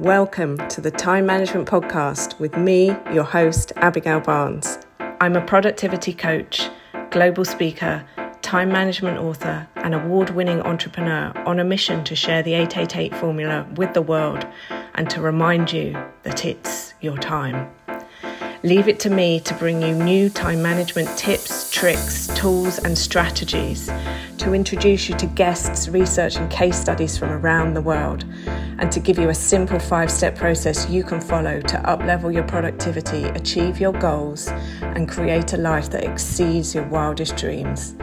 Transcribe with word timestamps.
Welcome 0.00 0.56
to 0.68 0.80
the 0.80 0.90
Time 0.90 1.26
Management 1.26 1.68
Podcast 1.68 2.40
with 2.40 2.56
me, 2.56 2.96
your 3.12 3.22
host, 3.22 3.70
Abigail 3.76 4.20
Barnes. 4.20 4.78
I'm 5.20 5.36
a 5.36 5.44
productivity 5.44 6.14
coach, 6.14 6.70
global 7.10 7.44
speaker, 7.44 8.02
time 8.40 8.70
management 8.70 9.18
author, 9.18 9.68
and 9.76 9.94
award 9.94 10.30
winning 10.30 10.62
entrepreneur 10.62 11.34
on 11.44 11.60
a 11.60 11.64
mission 11.64 12.02
to 12.04 12.16
share 12.16 12.42
the 12.42 12.54
888 12.54 13.14
formula 13.16 13.68
with 13.74 13.92
the 13.92 14.00
world 14.00 14.46
and 14.94 15.10
to 15.10 15.20
remind 15.20 15.70
you 15.70 15.92
that 16.22 16.46
it's 16.46 16.94
your 17.02 17.18
time. 17.18 17.70
Leave 18.62 18.88
it 18.88 19.00
to 19.00 19.08
me 19.08 19.40
to 19.40 19.54
bring 19.54 19.80
you 19.80 19.94
new 19.94 20.28
time 20.28 20.60
management 20.60 21.08
tips, 21.16 21.70
tricks, 21.70 22.26
tools, 22.36 22.78
and 22.78 22.96
strategies, 22.96 23.90
to 24.36 24.52
introduce 24.52 25.08
you 25.08 25.16
to 25.16 25.26
guests, 25.26 25.88
research, 25.88 26.36
and 26.36 26.50
case 26.50 26.78
studies 26.78 27.16
from 27.16 27.30
around 27.30 27.72
the 27.72 27.80
world, 27.80 28.26
and 28.78 28.92
to 28.92 29.00
give 29.00 29.18
you 29.18 29.30
a 29.30 29.34
simple 29.34 29.78
five 29.78 30.10
step 30.10 30.36
process 30.36 30.90
you 30.90 31.02
can 31.02 31.22
follow 31.22 31.62
to 31.62 31.76
uplevel 31.86 32.32
your 32.32 32.42
productivity, 32.42 33.24
achieve 33.24 33.80
your 33.80 33.94
goals, 33.94 34.48
and 34.82 35.08
create 35.08 35.54
a 35.54 35.56
life 35.56 35.88
that 35.88 36.04
exceeds 36.04 36.74
your 36.74 36.84
wildest 36.84 37.38
dreams. 37.38 37.96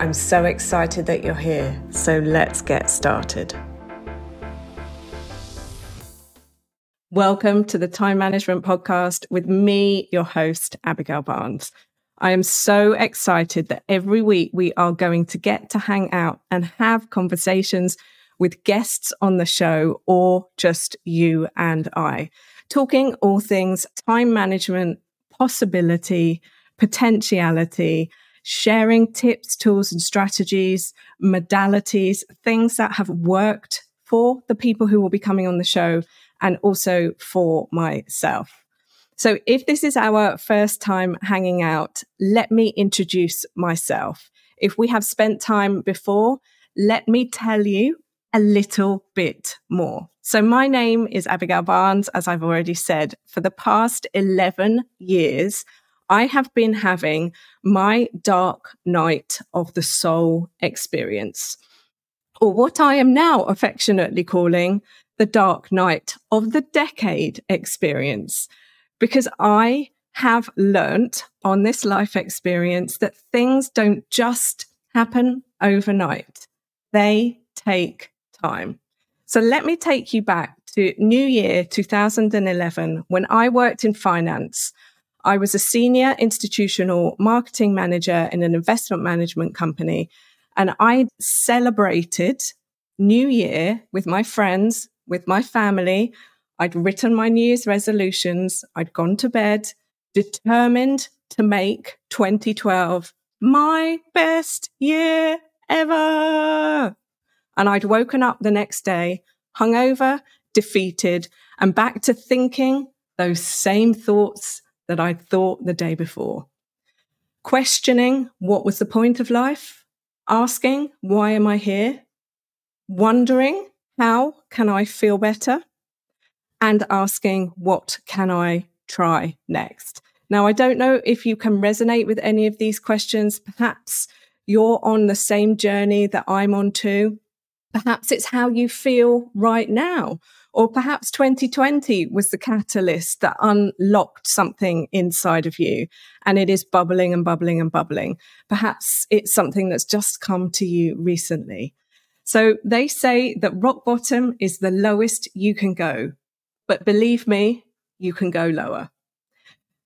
I'm 0.00 0.14
so 0.14 0.46
excited 0.46 1.04
that 1.04 1.22
you're 1.22 1.34
here, 1.34 1.78
so 1.90 2.18
let's 2.20 2.62
get 2.62 2.88
started. 2.88 3.54
Welcome 7.10 7.64
to 7.64 7.78
the 7.78 7.88
Time 7.88 8.18
Management 8.18 8.66
Podcast 8.66 9.24
with 9.30 9.46
me, 9.46 10.10
your 10.12 10.24
host, 10.24 10.76
Abigail 10.84 11.22
Barnes. 11.22 11.72
I 12.18 12.32
am 12.32 12.42
so 12.42 12.92
excited 12.92 13.68
that 13.68 13.82
every 13.88 14.20
week 14.20 14.50
we 14.52 14.74
are 14.74 14.92
going 14.92 15.24
to 15.26 15.38
get 15.38 15.70
to 15.70 15.78
hang 15.78 16.12
out 16.12 16.40
and 16.50 16.66
have 16.66 17.08
conversations 17.08 17.96
with 18.38 18.62
guests 18.62 19.10
on 19.22 19.38
the 19.38 19.46
show 19.46 20.02
or 20.06 20.48
just 20.58 20.98
you 21.06 21.48
and 21.56 21.88
I, 21.96 22.28
talking 22.68 23.14
all 23.22 23.40
things 23.40 23.86
time 24.06 24.34
management, 24.34 24.98
possibility, 25.30 26.42
potentiality, 26.76 28.10
sharing 28.42 29.10
tips, 29.14 29.56
tools, 29.56 29.92
and 29.92 30.02
strategies, 30.02 30.92
modalities, 31.24 32.22
things 32.44 32.76
that 32.76 32.92
have 32.92 33.08
worked 33.08 33.84
for 34.04 34.40
the 34.46 34.54
people 34.54 34.86
who 34.86 35.00
will 35.00 35.08
be 35.08 35.18
coming 35.18 35.46
on 35.46 35.56
the 35.56 35.64
show 35.64 36.02
and 36.40 36.58
also 36.62 37.12
for 37.18 37.68
myself. 37.72 38.50
So 39.16 39.38
if 39.46 39.66
this 39.66 39.82
is 39.82 39.96
our 39.96 40.38
first 40.38 40.80
time 40.80 41.16
hanging 41.22 41.60
out, 41.60 42.02
let 42.20 42.52
me 42.52 42.68
introduce 42.76 43.44
myself. 43.56 44.30
If 44.56 44.78
we 44.78 44.88
have 44.88 45.04
spent 45.04 45.40
time 45.40 45.80
before, 45.80 46.38
let 46.76 47.08
me 47.08 47.28
tell 47.28 47.66
you 47.66 47.96
a 48.32 48.38
little 48.38 49.04
bit 49.14 49.56
more. 49.68 50.08
So 50.22 50.42
my 50.42 50.68
name 50.68 51.08
is 51.10 51.26
Abigail 51.26 51.62
Barnes, 51.62 52.08
as 52.08 52.28
I've 52.28 52.44
already 52.44 52.74
said. 52.74 53.14
For 53.26 53.40
the 53.40 53.50
past 53.50 54.06
11 54.14 54.84
years, 54.98 55.64
I 56.08 56.26
have 56.26 56.52
been 56.54 56.74
having 56.74 57.32
my 57.64 58.08
dark 58.22 58.76
night 58.84 59.40
of 59.52 59.74
the 59.74 59.82
soul 59.82 60.48
experience, 60.60 61.56
or 62.40 62.52
what 62.52 62.78
I 62.78 62.94
am 62.94 63.12
now 63.12 63.42
affectionately 63.44 64.24
calling 64.24 64.82
the 65.18 65.26
dark 65.26 65.70
night 65.70 66.14
of 66.30 66.52
the 66.52 66.60
decade 66.60 67.42
experience 67.48 68.48
because 68.98 69.28
I 69.38 69.90
have 70.12 70.50
learnt 70.56 71.24
on 71.44 71.62
this 71.62 71.84
life 71.84 72.16
experience 72.16 72.98
that 72.98 73.16
things 73.32 73.68
don't 73.68 74.08
just 74.10 74.66
happen 74.94 75.42
overnight. 75.60 76.48
They 76.92 77.40
take 77.54 78.10
time. 78.42 78.80
So 79.26 79.40
let 79.40 79.64
me 79.64 79.76
take 79.76 80.12
you 80.12 80.22
back 80.22 80.56
to 80.74 80.94
New 80.98 81.24
Year 81.24 81.64
2011 81.64 83.04
when 83.08 83.26
I 83.30 83.48
worked 83.48 83.84
in 83.84 83.94
finance. 83.94 84.72
I 85.24 85.36
was 85.36 85.54
a 85.54 85.58
senior 85.58 86.16
institutional 86.18 87.14
marketing 87.18 87.74
manager 87.74 88.28
in 88.32 88.42
an 88.42 88.54
investment 88.54 89.02
management 89.02 89.54
company 89.54 90.10
and 90.56 90.74
I 90.80 91.06
celebrated 91.20 92.42
New 92.98 93.28
Year 93.28 93.82
with 93.92 94.06
my 94.06 94.22
friends 94.22 94.88
with 95.08 95.26
my 95.26 95.42
family. 95.42 96.12
I'd 96.58 96.76
written 96.76 97.14
my 97.14 97.28
New 97.28 97.44
Year's 97.44 97.66
resolutions. 97.66 98.64
I'd 98.76 98.92
gone 98.92 99.16
to 99.18 99.28
bed 99.28 99.72
determined 100.14 101.08
to 101.30 101.42
make 101.42 101.98
2012 102.10 103.12
my 103.40 103.98
best 104.14 104.70
year 104.78 105.38
ever. 105.68 106.96
And 107.56 107.68
I'd 107.68 107.84
woken 107.84 108.22
up 108.22 108.38
the 108.40 108.50
next 108.50 108.84
day, 108.84 109.22
hungover, 109.56 110.20
defeated, 110.54 111.28
and 111.58 111.74
back 111.74 112.02
to 112.02 112.14
thinking 112.14 112.88
those 113.16 113.40
same 113.40 113.94
thoughts 113.94 114.62
that 114.86 115.00
I'd 115.00 115.20
thought 115.20 115.64
the 115.64 115.74
day 115.74 115.94
before. 115.94 116.46
Questioning 117.42 118.30
what 118.38 118.64
was 118.64 118.78
the 118.78 118.84
point 118.84 119.20
of 119.20 119.30
life, 119.30 119.84
asking, 120.28 120.90
why 121.00 121.30
am 121.30 121.46
I 121.46 121.56
here? 121.56 122.02
Wondering 122.88 123.68
how 123.98 124.34
can 124.50 124.68
I 124.68 124.84
feel 124.84 125.18
better? 125.18 125.62
And 126.60 126.84
asking, 126.88 127.52
what 127.56 127.98
can 128.06 128.30
I 128.30 128.66
try 128.88 129.36
next? 129.48 130.02
Now, 130.30 130.46
I 130.46 130.52
don't 130.52 130.78
know 130.78 131.00
if 131.04 131.24
you 131.24 131.36
can 131.36 131.60
resonate 131.60 132.06
with 132.06 132.18
any 132.22 132.46
of 132.46 132.58
these 132.58 132.78
questions. 132.78 133.38
Perhaps 133.38 134.08
you're 134.46 134.80
on 134.82 135.06
the 135.06 135.14
same 135.14 135.56
journey 135.56 136.06
that 136.06 136.24
I'm 136.26 136.54
on 136.54 136.72
too. 136.72 137.18
Perhaps 137.72 138.10
it's 138.12 138.26
how 138.26 138.48
you 138.48 138.68
feel 138.68 139.30
right 139.34 139.68
now. 139.68 140.18
Or 140.52 140.68
perhaps 140.68 141.10
2020 141.10 142.06
was 142.06 142.30
the 142.30 142.38
catalyst 142.38 143.20
that 143.20 143.36
unlocked 143.40 144.26
something 144.26 144.88
inside 144.90 145.46
of 145.46 145.58
you 145.58 145.86
and 146.24 146.38
it 146.38 146.50
is 146.50 146.64
bubbling 146.64 147.12
and 147.12 147.24
bubbling 147.24 147.60
and 147.60 147.70
bubbling. 147.70 148.16
Perhaps 148.48 149.06
it's 149.10 149.32
something 149.32 149.68
that's 149.68 149.84
just 149.84 150.20
come 150.20 150.50
to 150.52 150.66
you 150.66 150.96
recently. 150.98 151.74
So 152.28 152.58
they 152.62 152.88
say 152.88 153.34
that 153.40 153.54
rock 153.54 153.86
bottom 153.86 154.36
is 154.38 154.58
the 154.58 154.70
lowest 154.70 155.34
you 155.34 155.54
can 155.54 155.72
go. 155.72 156.12
But 156.66 156.84
believe 156.84 157.26
me, 157.26 157.64
you 157.98 158.12
can 158.12 158.30
go 158.30 158.48
lower. 158.48 158.90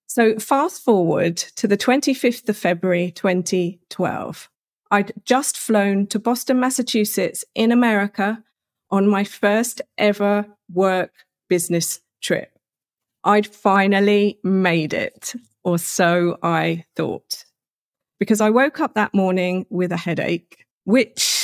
So 0.09 0.41
fast 0.41 0.83
forward 0.83 1.37
to 1.37 1.69
the 1.69 1.77
25th 1.77 2.49
of 2.49 2.57
February, 2.57 3.13
2012. 3.13 4.51
I'd 4.91 5.13
just 5.25 5.57
flown 5.57 6.09
to 6.09 6.19
Boston, 6.19 6.59
Massachusetts 6.59 7.45
in 7.55 7.71
America 7.71 8.43
on 8.91 9.07
my 9.07 9.23
first 9.23 9.81
ever 9.97 10.45
work 10.69 11.13
business 11.49 12.01
trip. 12.21 12.59
I'd 13.23 13.47
finally 13.47 14.41
made 14.43 14.95
it, 14.95 15.33
or 15.63 15.79
so 15.79 16.39
I 16.43 16.87
thought. 16.97 17.45
Because 18.19 18.41
I 18.41 18.51
woke 18.51 18.81
up 18.81 18.95
that 18.95 19.15
morning 19.15 19.65
with 19.71 19.93
a 19.93 19.97
headache, 19.97 20.67
which 20.83 21.42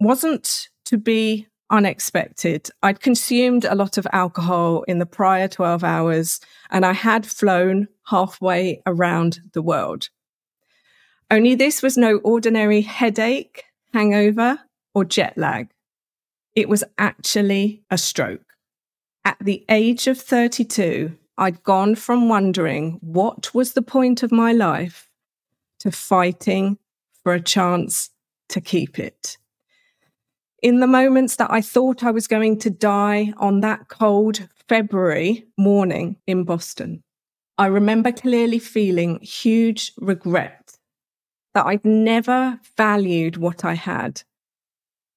wasn't 0.00 0.68
to 0.86 0.96
be 0.96 1.46
unexpected. 1.70 2.68
I'd 2.82 3.00
consumed 3.00 3.64
a 3.64 3.74
lot 3.74 3.98
of 3.98 4.06
alcohol 4.12 4.84
in 4.84 4.98
the 4.98 5.06
prior 5.06 5.48
12 5.48 5.84
hours 5.84 6.40
and 6.70 6.86
I 6.86 6.92
had 6.92 7.26
flown 7.26 7.88
halfway 8.06 8.82
around 8.86 9.40
the 9.52 9.62
world. 9.62 10.08
Only 11.30 11.54
this 11.54 11.82
was 11.82 11.98
no 11.98 12.18
ordinary 12.18 12.80
headache, 12.80 13.64
hangover, 13.92 14.60
or 14.94 15.04
jet 15.04 15.36
lag. 15.36 15.68
It 16.54 16.68
was 16.68 16.84
actually 16.96 17.82
a 17.90 17.98
stroke. 17.98 18.54
At 19.24 19.36
the 19.40 19.64
age 19.68 20.06
of 20.06 20.18
32, 20.18 21.16
I'd 21.36 21.62
gone 21.62 21.94
from 21.94 22.28
wondering 22.28 22.98
what 23.02 23.54
was 23.54 23.74
the 23.74 23.82
point 23.82 24.22
of 24.22 24.32
my 24.32 24.52
life 24.52 25.10
to 25.80 25.92
fighting 25.92 26.78
for 27.22 27.34
a 27.34 27.40
chance 27.40 28.10
to 28.48 28.60
keep 28.60 28.98
it 28.98 29.36
in 30.62 30.80
the 30.80 30.86
moments 30.86 31.36
that 31.36 31.50
I 31.50 31.60
thought 31.60 32.02
I 32.02 32.10
was 32.10 32.26
going 32.26 32.58
to 32.60 32.70
die 32.70 33.32
on 33.36 33.60
that 33.60 33.88
cold 33.88 34.48
February 34.68 35.46
morning 35.56 36.16
in 36.26 36.44
Boston, 36.44 37.02
I 37.56 37.66
remember 37.66 38.12
clearly 38.12 38.58
feeling 38.58 39.20
huge 39.20 39.92
regret 39.98 40.76
that 41.54 41.66
I'd 41.66 41.84
never 41.84 42.60
valued 42.76 43.36
what 43.36 43.64
I 43.64 43.74
had, 43.74 44.22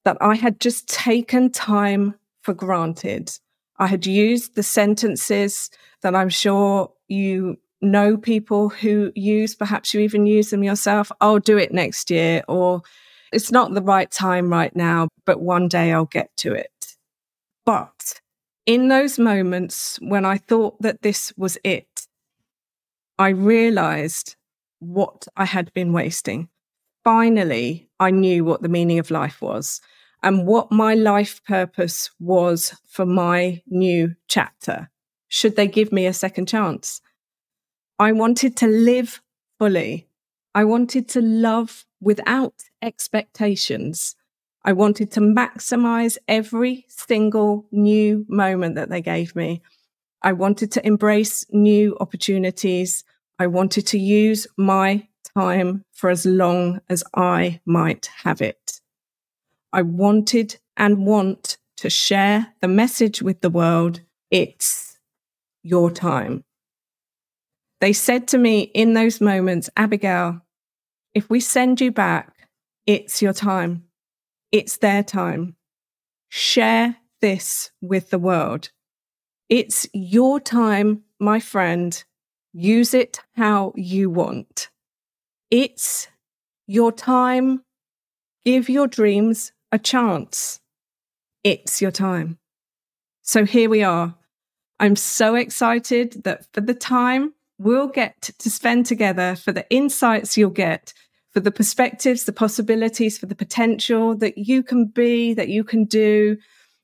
that 0.04 0.16
I 0.20 0.36
had 0.36 0.60
just 0.60 0.88
taken 0.88 1.50
time 1.50 2.14
for 2.42 2.54
granted. 2.54 3.38
I 3.78 3.86
had 3.86 4.06
used 4.06 4.54
the 4.54 4.62
sentences 4.62 5.70
that 6.02 6.14
I'm 6.14 6.28
sure 6.28 6.92
you 7.08 7.58
know 7.80 8.16
people 8.16 8.68
who 8.68 9.12
use, 9.14 9.54
perhaps 9.54 9.92
you 9.92 10.00
even 10.00 10.26
use 10.26 10.50
them 10.50 10.62
yourself. 10.62 11.10
I'll 11.20 11.38
do 11.38 11.58
it 11.58 11.72
next 11.72 12.10
year, 12.10 12.42
or 12.48 12.82
it's 13.32 13.52
not 13.52 13.74
the 13.74 13.82
right 13.82 14.10
time 14.10 14.50
right 14.50 14.74
now, 14.76 15.08
but 15.26 15.40
one 15.40 15.68
day 15.68 15.92
I'll 15.92 16.06
get 16.06 16.30
to 16.38 16.54
it. 16.54 16.96
But 17.66 18.20
in 18.66 18.88
those 18.88 19.18
moments 19.18 19.98
when 20.02 20.24
I 20.24 20.38
thought 20.38 20.80
that 20.82 21.02
this 21.02 21.32
was 21.36 21.58
it, 21.64 22.06
I 23.18 23.28
realized 23.30 24.36
what 24.80 25.28
I 25.36 25.44
had 25.44 25.72
been 25.72 25.92
wasting. 25.92 26.48
Finally, 27.04 27.88
I 28.00 28.10
knew 28.10 28.44
what 28.44 28.62
the 28.62 28.68
meaning 28.68 28.98
of 28.98 29.10
life 29.10 29.40
was. 29.42 29.80
and 30.24 30.46
what 30.46 30.70
my 30.70 30.94
life 30.94 31.42
purpose 31.44 32.08
was 32.20 32.74
for 32.88 33.04
my 33.04 33.60
new 33.66 34.14
chapter. 34.28 34.88
Should 35.28 35.56
they 35.56 35.66
give 35.66 35.90
me 35.90 36.06
a 36.06 36.12
second 36.12 36.46
chance? 36.46 37.00
I 37.98 38.12
wanted 38.12 38.56
to 38.58 38.66
live 38.66 39.20
fully. 39.58 40.08
I 40.54 40.64
wanted 40.64 41.08
to 41.10 41.20
love 41.20 41.84
without 42.00 42.54
expectations. 42.82 44.16
I 44.64 44.72
wanted 44.72 45.10
to 45.12 45.20
maximize 45.20 46.18
every 46.28 46.84
single 46.88 47.66
new 47.72 48.26
moment 48.28 48.74
that 48.74 48.90
they 48.90 49.00
gave 49.00 49.34
me. 49.34 49.62
I 50.22 50.32
wanted 50.32 50.70
to 50.72 50.86
embrace 50.86 51.44
new 51.50 51.96
opportunities. 52.00 53.04
I 53.38 53.46
wanted 53.46 53.86
to 53.88 53.98
use 53.98 54.46
my 54.56 55.08
time 55.34 55.84
for 55.92 56.10
as 56.10 56.26
long 56.26 56.80
as 56.88 57.02
I 57.14 57.60
might 57.64 58.08
have 58.22 58.40
it. 58.40 58.80
I 59.72 59.82
wanted 59.82 60.58
and 60.76 61.06
want 61.06 61.56
to 61.78 61.90
share 61.90 62.54
the 62.60 62.68
message 62.68 63.22
with 63.22 63.40
the 63.40 63.50
world. 63.50 64.00
It's 64.30 64.98
your 65.62 65.90
time. 65.90 66.44
They 67.80 67.92
said 67.92 68.28
to 68.28 68.38
me 68.38 68.60
in 68.60 68.94
those 68.94 69.20
moments, 69.20 69.68
Abigail, 69.76 70.40
if 71.14 71.28
we 71.28 71.40
send 71.40 71.80
you 71.80 71.90
back, 71.90 72.31
it's 72.86 73.22
your 73.22 73.32
time. 73.32 73.84
It's 74.50 74.76
their 74.76 75.02
time. 75.02 75.56
Share 76.28 76.96
this 77.20 77.70
with 77.80 78.10
the 78.10 78.18
world. 78.18 78.70
It's 79.48 79.86
your 79.92 80.40
time, 80.40 81.02
my 81.18 81.40
friend. 81.40 82.02
Use 82.52 82.94
it 82.94 83.20
how 83.36 83.72
you 83.76 84.10
want. 84.10 84.70
It's 85.50 86.08
your 86.66 86.92
time. 86.92 87.62
Give 88.44 88.68
your 88.68 88.86
dreams 88.86 89.52
a 89.70 89.78
chance. 89.78 90.60
It's 91.44 91.80
your 91.80 91.90
time. 91.90 92.38
So 93.22 93.44
here 93.44 93.70
we 93.70 93.82
are. 93.82 94.14
I'm 94.80 94.96
so 94.96 95.36
excited 95.36 96.24
that 96.24 96.46
for 96.52 96.60
the 96.60 96.74
time 96.74 97.34
we'll 97.58 97.88
get 97.88 98.30
to 98.38 98.50
spend 98.50 98.86
together, 98.86 99.36
for 99.36 99.52
the 99.52 99.68
insights 99.70 100.36
you'll 100.36 100.50
get, 100.50 100.92
for 101.32 101.40
the 101.40 101.50
perspectives, 101.50 102.24
the 102.24 102.32
possibilities, 102.32 103.18
for 103.18 103.26
the 103.26 103.34
potential 103.34 104.16
that 104.16 104.36
you 104.36 104.62
can 104.62 104.86
be, 104.86 105.34
that 105.34 105.48
you 105.48 105.64
can 105.64 105.84
do, 105.84 106.36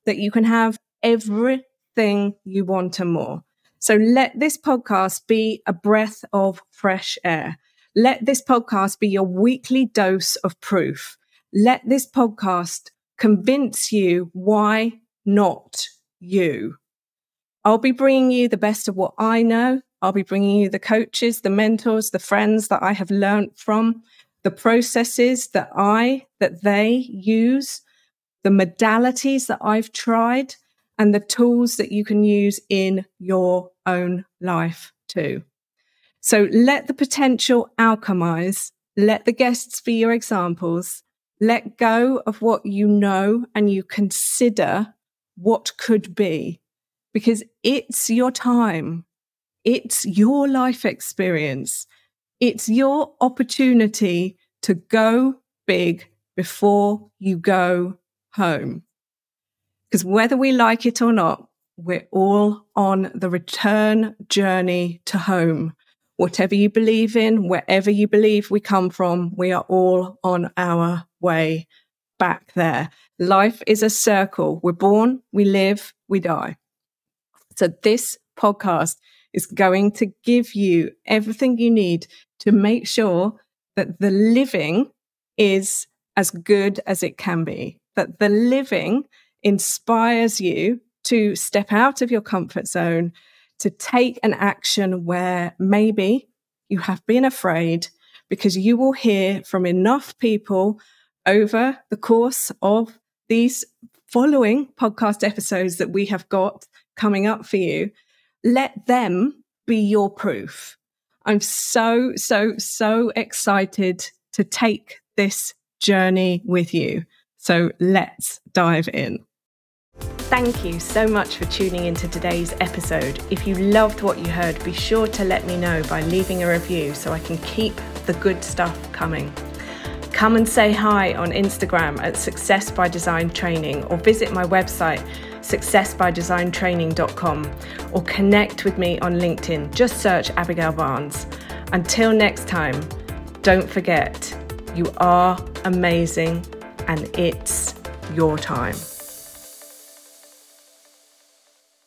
that 0.07 0.19
you 0.19 0.31
can 0.31 0.45
have 0.45 0.79
everything 1.03 2.35
you 2.45 2.65
want 2.65 2.99
and 2.99 3.13
more. 3.13 3.45
So 3.79 3.95
let 3.97 4.39
this 4.39 4.57
podcast 4.57 5.27
be 5.27 5.63
a 5.67 5.73
breath 5.73 6.25
of 6.33 6.61
fresh 6.71 7.19
air. 7.25 7.59
Let 7.95 8.25
this 8.25 8.43
podcast 8.43 8.99
be 8.99 9.09
your 9.09 9.25
weekly 9.25 9.87
dose 9.87 10.37
of 10.37 10.61
proof. 10.61 11.17
Let 11.53 11.83
this 11.87 12.09
podcast 12.11 12.91
convince 13.19 13.93
you 13.93 14.31
why 14.33 14.93
not 15.25 15.87
you. 16.21 16.77
I'll 17.65 17.79
be 17.79 17.93
bringing 17.93 18.31
you 18.31 18.49
the 18.49 18.57
best 18.57 18.89
of 18.89 18.97
what 18.97 19.15
I 19.19 19.43
know. 19.43 19.83
I'll 20.01 20.13
be 20.13 20.23
bringing 20.23 20.57
you 20.57 20.71
the 20.71 20.79
coaches, 20.79 21.41
the 21.41 21.51
mentors, 21.51 22.11
the 22.11 22.19
friends 22.19 22.69
that 22.69 22.83
I 22.83 22.93
have 22.93 23.11
learned 23.11 23.51
from 23.57 24.03
the 24.45 24.51
processes 24.51 25.49
that 25.49 25.71
I, 25.75 26.27
that 26.41 26.63
they 26.63 26.91
use, 27.11 27.83
the 28.45 28.51
modalities 28.51 29.47
that 29.47 29.59
I've 29.61 29.93
tried, 29.93 30.55
and 30.99 31.15
the 31.15 31.21
tools 31.21 31.77
that 31.77 31.93
you 31.93 32.05
can 32.05 32.25
use 32.25 32.61
in 32.69 33.05
your 33.19 33.71
own 33.87 34.25
life 34.41 34.93
too. 35.09 35.43
So 36.21 36.49
let 36.51 36.87
the 36.87 36.95
potential 36.95 37.71
alchemize. 37.79 38.73
Let 38.97 39.25
the 39.25 39.33
guests 39.33 39.81
be 39.81 39.95
your 39.95 40.13
examples. 40.13 41.05
Let 41.41 41.79
go 41.79 42.21
of 42.27 42.43
what 42.43 42.67
you 42.67 42.89
know 42.89 43.47
and 43.55 43.71
you 43.71 43.85
consider 43.85 44.95
what 45.37 45.77
could 45.79 46.17
be 46.17 46.61
because 47.15 47.45
it's 47.63 48.11
your 48.11 48.33
time. 48.33 49.05
It's 49.65 50.05
your 50.05 50.49
life 50.49 50.85
experience. 50.85 51.87
It's 52.41 52.69
your 52.69 53.15
opportunity 53.21 54.37
to 54.63 54.75
go 54.75 55.35
big 55.67 56.09
before 56.37 57.11
you 57.19 57.37
go 57.37 57.99
home. 58.35 58.83
Because 59.91 60.05
whether 60.05 60.37
we 60.37 60.53
like 60.53 60.87
it 60.87 61.03
or 61.03 61.13
not, 61.13 61.49
we're 61.77 62.07
all 62.13 62.67
on 62.77 63.11
the 63.15 63.31
return 63.31 64.15
journey 64.29 65.01
to 65.07 65.19
home. 65.19 65.75
Whatever 66.17 66.55
you 66.55 66.69
believe 66.69 67.17
in, 67.17 67.49
wherever 67.49 67.91
you 67.91 68.09
believe 68.09 68.51
we 68.51 68.61
come 68.61 68.91
from, 68.91 69.33
we 69.37 69.53
are 69.53 69.65
all 69.69 70.19
on 70.25 70.51
our 70.57 71.07
way 71.21 71.67
back 72.19 72.53
there. 72.55 72.91
Life 73.19 73.63
is 73.67 73.83
a 73.83 73.91
circle. 73.91 74.61
We're 74.63 74.73
born, 74.73 75.23
we 75.33 75.45
live, 75.45 75.95
we 76.09 76.21
die. 76.21 76.57
So 77.57 77.69
this 77.83 78.19
podcast 78.39 78.97
is 79.39 79.47
going 79.47 79.93
to 79.93 80.07
give 80.25 80.57
you 80.57 80.91
everything 81.07 81.59
you 81.59 81.71
need 81.71 82.09
to 82.41 82.51
make 82.51 82.89
sure 82.89 83.41
that 83.77 84.01
the 84.01 84.11
living 84.11 84.91
is 85.37 85.87
as 86.17 86.33
good 86.33 86.81
as 86.87 87.05
it 87.05 87.17
can 87.17 87.45
be, 87.45 87.79
that 87.95 88.19
the 88.19 88.29
living 88.29 89.05
inspires 89.45 90.41
you 90.41 90.81
to 91.05 91.37
step 91.37 91.73
out 91.73 92.03
of 92.03 92.11
your 92.11 92.21
comfort 92.21 92.67
zone, 92.67 93.13
to 93.61 93.71
take 93.71 94.19
an 94.25 94.35
action 94.35 95.05
where 95.05 95.55
maybe 95.61 96.29
you 96.69 96.81
have 96.81 97.07
been 97.07 97.25
afraid 97.25 97.87
because 98.29 98.57
you 98.57 98.77
will 98.77 98.93
hear 98.93 99.41
from 99.45 99.65
enough 99.65 100.19
people 100.19 100.81
over 101.27 101.79
the 101.91 101.97
course 101.97 102.51
of 102.61 102.99
these 103.29 103.65
following 104.09 104.67
podcast 104.81 105.23
episodes 105.23 105.77
that 105.77 105.91
we 105.91 106.07
have 106.07 106.29
got 106.29 106.67
coming 106.97 107.29
up 107.29 107.47
for 107.47 107.59
you. 107.59 107.93
Let 108.45 108.87
them 108.87 109.45
be 109.67 109.79
your 109.79 110.11
proof. 110.11 110.77
I'm 111.25 111.41
so, 111.41 112.13
so, 112.17 112.55
so 112.59 113.13
excited 113.17 114.11
to 114.33 114.45
take 114.45 115.01
this 115.17 115.55
journey 115.81 116.43
with 116.47 116.73
you. 116.73 117.05
So 117.37 117.71
let's 117.81 118.41
dive 118.53 118.89
in. 118.89 119.25
Thank 119.99 120.65
you 120.65 120.79
so 120.79 121.07
much 121.09 121.37
for 121.37 121.47
tuning 121.47 121.87
into 121.87 122.07
today's 122.07 122.55
episode. 122.61 123.21
If 123.31 123.47
you 123.47 123.55
loved 123.57 124.03
what 124.03 124.19
you 124.19 124.31
heard, 124.31 124.63
be 124.65 124.73
sure 124.73 125.07
to 125.09 125.25
let 125.25 125.47
me 125.47 125.57
know 125.57 125.83
by 125.85 126.03
leaving 126.03 126.43
a 126.43 126.49
review 126.49 126.95
so 126.95 127.13
I 127.13 127.19
can 127.19 127.39
keep 127.39 127.75
the 128.07 128.13
good 128.15 128.45
stuff 128.45 128.93
coming. 128.93 129.33
Come 130.13 130.37
and 130.37 130.49
say 130.49 130.73
hi 130.73 131.15
on 131.15 131.31
Instagram 131.31 132.01
at 132.01 132.17
Success 132.17 132.71
by 132.71 132.89
Design 132.89 133.31
Training 133.31 133.85
or 133.85 133.97
visit 133.97 134.33
my 134.33 134.45
website 134.45 135.05
successbydesigntraining.com 135.41 137.51
or 137.93 138.03
connect 138.03 138.65
with 138.65 138.79
me 138.79 138.99
on 139.01 139.15
LinkedIn. 139.15 139.75
Just 139.75 140.01
search 140.01 140.31
Abigail 140.31 140.73
Barnes. 140.73 141.27
Until 141.73 142.13
next 142.13 142.49
time, 142.49 142.81
don't 143.43 143.69
forget, 143.69 144.35
you 144.75 144.91
are 144.99 145.39
amazing 145.65 146.45
and 146.87 147.05
it's 147.19 147.75
your 148.15 148.39
time. 148.39 148.75